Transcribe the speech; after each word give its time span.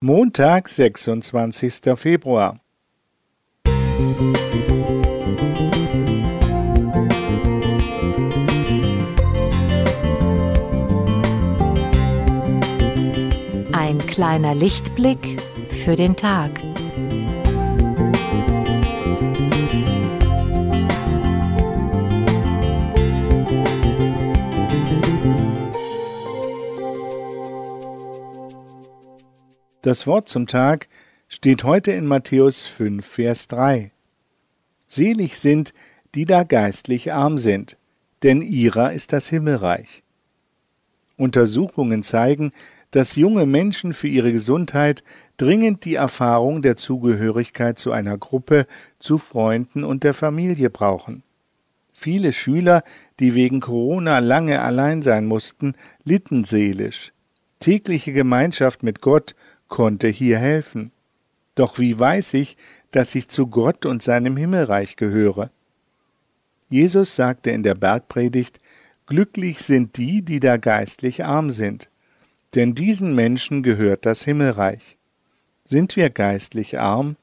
Montag, 0.00 0.68
26. 0.68 1.96
Februar. 1.96 2.60
Ein 13.72 13.98
kleiner 14.06 14.54
Lichtblick 14.54 15.42
für 15.68 15.96
den 15.96 16.14
Tag. 16.14 16.67
Das 29.88 30.06
Wort 30.06 30.28
zum 30.28 30.46
Tag 30.46 30.86
steht 31.28 31.64
heute 31.64 31.92
in 31.92 32.04
Matthäus 32.04 32.66
5, 32.66 33.06
Vers 33.06 33.48
3. 33.48 33.90
Selig 34.86 35.38
sind, 35.38 35.72
die 36.14 36.26
da 36.26 36.42
geistlich 36.42 37.14
arm 37.14 37.38
sind, 37.38 37.78
denn 38.22 38.42
ihrer 38.42 38.92
ist 38.92 39.14
das 39.14 39.28
Himmelreich. 39.28 40.02
Untersuchungen 41.16 42.02
zeigen, 42.02 42.50
dass 42.90 43.16
junge 43.16 43.46
Menschen 43.46 43.94
für 43.94 44.08
ihre 44.08 44.30
Gesundheit 44.30 45.02
dringend 45.38 45.86
die 45.86 45.94
Erfahrung 45.94 46.60
der 46.60 46.76
Zugehörigkeit 46.76 47.78
zu 47.78 47.90
einer 47.90 48.18
Gruppe, 48.18 48.66
zu 48.98 49.16
Freunden 49.16 49.84
und 49.84 50.04
der 50.04 50.12
Familie 50.12 50.68
brauchen. 50.68 51.22
Viele 51.94 52.34
Schüler, 52.34 52.82
die 53.20 53.34
wegen 53.34 53.60
Corona 53.60 54.18
lange 54.18 54.60
allein 54.60 55.00
sein 55.00 55.24
mussten, 55.24 55.72
litten 56.04 56.44
seelisch. 56.44 57.14
Tägliche 57.58 58.12
Gemeinschaft 58.12 58.82
mit 58.82 59.00
Gott 59.00 59.34
konnte 59.68 60.08
hier 60.08 60.38
helfen. 60.38 60.90
Doch 61.54 61.78
wie 61.78 61.98
weiß 61.98 62.34
ich, 62.34 62.56
dass 62.90 63.14
ich 63.14 63.28
zu 63.28 63.46
Gott 63.46 63.86
und 63.86 64.02
seinem 64.02 64.36
Himmelreich 64.36 64.96
gehöre? 64.96 65.50
Jesus 66.68 67.16
sagte 67.16 67.50
in 67.50 67.62
der 67.62 67.74
Bergpredigt, 67.74 68.58
Glücklich 69.06 69.60
sind 69.60 69.96
die, 69.96 70.20
die 70.20 70.38
da 70.38 70.58
geistlich 70.58 71.24
arm 71.24 71.50
sind, 71.50 71.88
denn 72.54 72.74
diesen 72.74 73.14
Menschen 73.14 73.62
gehört 73.62 74.04
das 74.04 74.22
Himmelreich. 74.24 74.98
Sind 75.64 75.96
wir 75.96 76.10
geistlich 76.10 76.78
arm? 76.78 77.16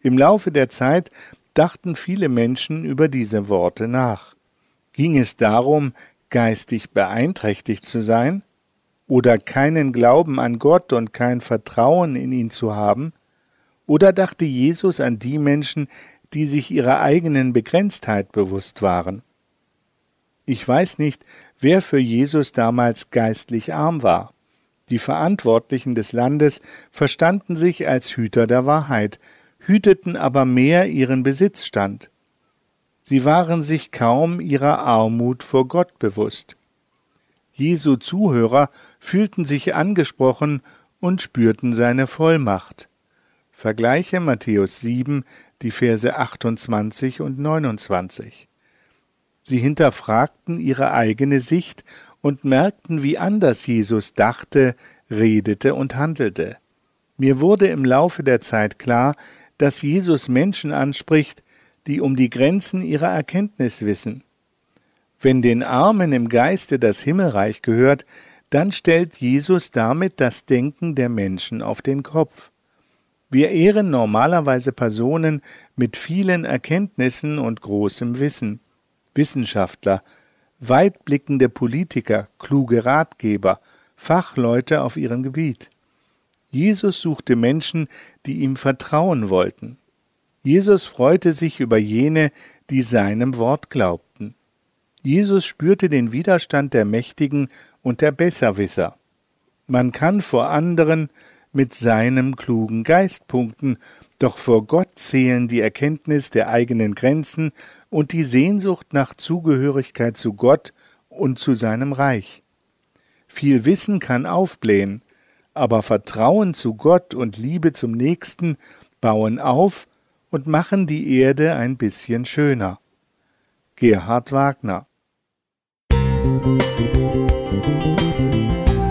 Im 0.00 0.18
Laufe 0.18 0.50
der 0.50 0.68
Zeit 0.68 1.12
dachten 1.54 1.94
viele 1.94 2.28
Menschen 2.28 2.84
über 2.84 3.06
diese 3.06 3.48
Worte 3.48 3.86
nach. 3.86 4.34
Ging 4.92 5.16
es 5.16 5.36
darum, 5.36 5.92
geistig 6.30 6.90
beeinträchtigt 6.90 7.86
zu 7.86 8.02
sein? 8.02 8.42
Oder 9.06 9.38
keinen 9.38 9.92
Glauben 9.92 10.40
an 10.40 10.58
Gott 10.58 10.92
und 10.92 11.12
kein 11.12 11.40
Vertrauen 11.40 12.16
in 12.16 12.32
ihn 12.32 12.50
zu 12.50 12.74
haben? 12.74 13.12
Oder 13.86 14.12
dachte 14.12 14.44
Jesus 14.44 15.00
an 15.00 15.18
die 15.18 15.38
Menschen, 15.38 15.88
die 16.32 16.46
sich 16.46 16.70
ihrer 16.70 17.00
eigenen 17.00 17.52
Begrenztheit 17.52 18.32
bewusst 18.32 18.82
waren? 18.82 19.22
Ich 20.46 20.66
weiß 20.66 20.98
nicht, 20.98 21.24
wer 21.58 21.80
für 21.80 21.98
Jesus 21.98 22.52
damals 22.52 23.10
geistlich 23.10 23.72
arm 23.72 24.02
war. 24.02 24.34
Die 24.90 24.98
Verantwortlichen 24.98 25.94
des 25.94 26.12
Landes 26.12 26.60
verstanden 26.90 27.56
sich 27.56 27.88
als 27.88 28.16
Hüter 28.16 28.46
der 28.46 28.66
Wahrheit, 28.66 29.18
hüteten 29.58 30.16
aber 30.16 30.44
mehr 30.44 30.88
ihren 30.88 31.22
Besitzstand. 31.22 32.10
Sie 33.02 33.24
waren 33.24 33.62
sich 33.62 33.92
kaum 33.92 34.40
ihrer 34.40 34.80
Armut 34.80 35.42
vor 35.42 35.68
Gott 35.68 35.98
bewusst. 35.98 36.56
Jesu 37.56 37.94
Zuhörer 37.94 38.68
fühlten 38.98 39.44
sich 39.44 39.76
angesprochen 39.76 40.60
und 40.98 41.22
spürten 41.22 41.72
seine 41.72 42.08
Vollmacht. 42.08 42.88
Vergleiche 43.52 44.18
Matthäus 44.18 44.80
7, 44.80 45.24
die 45.62 45.70
Verse 45.70 46.16
28 46.16 47.20
und 47.20 47.38
29. 47.38 48.48
Sie 49.44 49.58
hinterfragten 49.58 50.58
ihre 50.58 50.92
eigene 50.92 51.38
Sicht 51.38 51.84
und 52.20 52.44
merkten, 52.44 53.04
wie 53.04 53.18
anders 53.18 53.64
Jesus 53.66 54.14
dachte, 54.14 54.74
redete 55.08 55.76
und 55.76 55.94
handelte. 55.94 56.56
Mir 57.16 57.40
wurde 57.40 57.68
im 57.68 57.84
Laufe 57.84 58.24
der 58.24 58.40
Zeit 58.40 58.80
klar, 58.80 59.14
dass 59.58 59.80
Jesus 59.80 60.28
Menschen 60.28 60.72
anspricht, 60.72 61.44
die 61.86 62.00
um 62.00 62.16
die 62.16 62.30
Grenzen 62.30 62.82
ihrer 62.82 63.10
Erkenntnis 63.10 63.82
wissen. 63.82 64.24
Wenn 65.24 65.40
den 65.40 65.62
Armen 65.62 66.12
im 66.12 66.28
Geiste 66.28 66.78
das 66.78 67.00
Himmelreich 67.00 67.62
gehört, 67.62 68.04
dann 68.50 68.72
stellt 68.72 69.16
Jesus 69.16 69.70
damit 69.70 70.20
das 70.20 70.44
Denken 70.44 70.94
der 70.94 71.08
Menschen 71.08 71.62
auf 71.62 71.80
den 71.80 72.02
Kopf. 72.02 72.50
Wir 73.30 73.50
ehren 73.50 73.88
normalerweise 73.88 74.70
Personen 74.70 75.40
mit 75.76 75.96
vielen 75.96 76.44
Erkenntnissen 76.44 77.38
und 77.38 77.62
großem 77.62 78.20
Wissen, 78.20 78.60
Wissenschaftler, 79.14 80.02
weitblickende 80.60 81.48
Politiker, 81.48 82.28
kluge 82.38 82.84
Ratgeber, 82.84 83.60
Fachleute 83.96 84.82
auf 84.82 84.98
ihrem 84.98 85.22
Gebiet. 85.22 85.70
Jesus 86.50 87.00
suchte 87.00 87.34
Menschen, 87.34 87.88
die 88.26 88.42
ihm 88.42 88.56
vertrauen 88.56 89.30
wollten. 89.30 89.78
Jesus 90.42 90.84
freute 90.84 91.32
sich 91.32 91.60
über 91.60 91.78
jene, 91.78 92.30
die 92.68 92.82
seinem 92.82 93.38
Wort 93.38 93.70
glaubten. 93.70 94.34
Jesus 95.04 95.44
spürte 95.44 95.90
den 95.90 96.12
Widerstand 96.12 96.72
der 96.72 96.86
Mächtigen 96.86 97.48
und 97.82 98.00
der 98.00 98.10
Besserwisser. 98.10 98.96
Man 99.66 99.92
kann 99.92 100.22
vor 100.22 100.48
anderen 100.48 101.10
mit 101.52 101.74
seinem 101.74 102.36
klugen 102.36 102.84
Geist 102.84 103.28
punkten, 103.28 103.76
doch 104.18 104.38
vor 104.38 104.66
Gott 104.66 104.88
zählen 104.94 105.46
die 105.46 105.60
Erkenntnis 105.60 106.30
der 106.30 106.48
eigenen 106.48 106.94
Grenzen 106.94 107.52
und 107.90 108.12
die 108.12 108.24
Sehnsucht 108.24 108.94
nach 108.94 109.14
Zugehörigkeit 109.14 110.16
zu 110.16 110.32
Gott 110.32 110.72
und 111.10 111.38
zu 111.38 111.52
seinem 111.52 111.92
Reich. 111.92 112.42
Viel 113.28 113.66
Wissen 113.66 114.00
kann 114.00 114.24
aufblähen, 114.24 115.02
aber 115.52 115.82
Vertrauen 115.82 116.54
zu 116.54 116.76
Gott 116.76 117.12
und 117.12 117.36
Liebe 117.36 117.74
zum 117.74 117.92
Nächsten 117.92 118.56
bauen 119.02 119.38
auf 119.38 119.86
und 120.30 120.46
machen 120.46 120.86
die 120.86 121.14
Erde 121.18 121.56
ein 121.56 121.76
bisschen 121.76 122.24
schöner. 122.24 122.80
Gerhard 123.76 124.32
Wagner 124.32 124.86
Thank 127.64 128.74
you. 128.74 128.83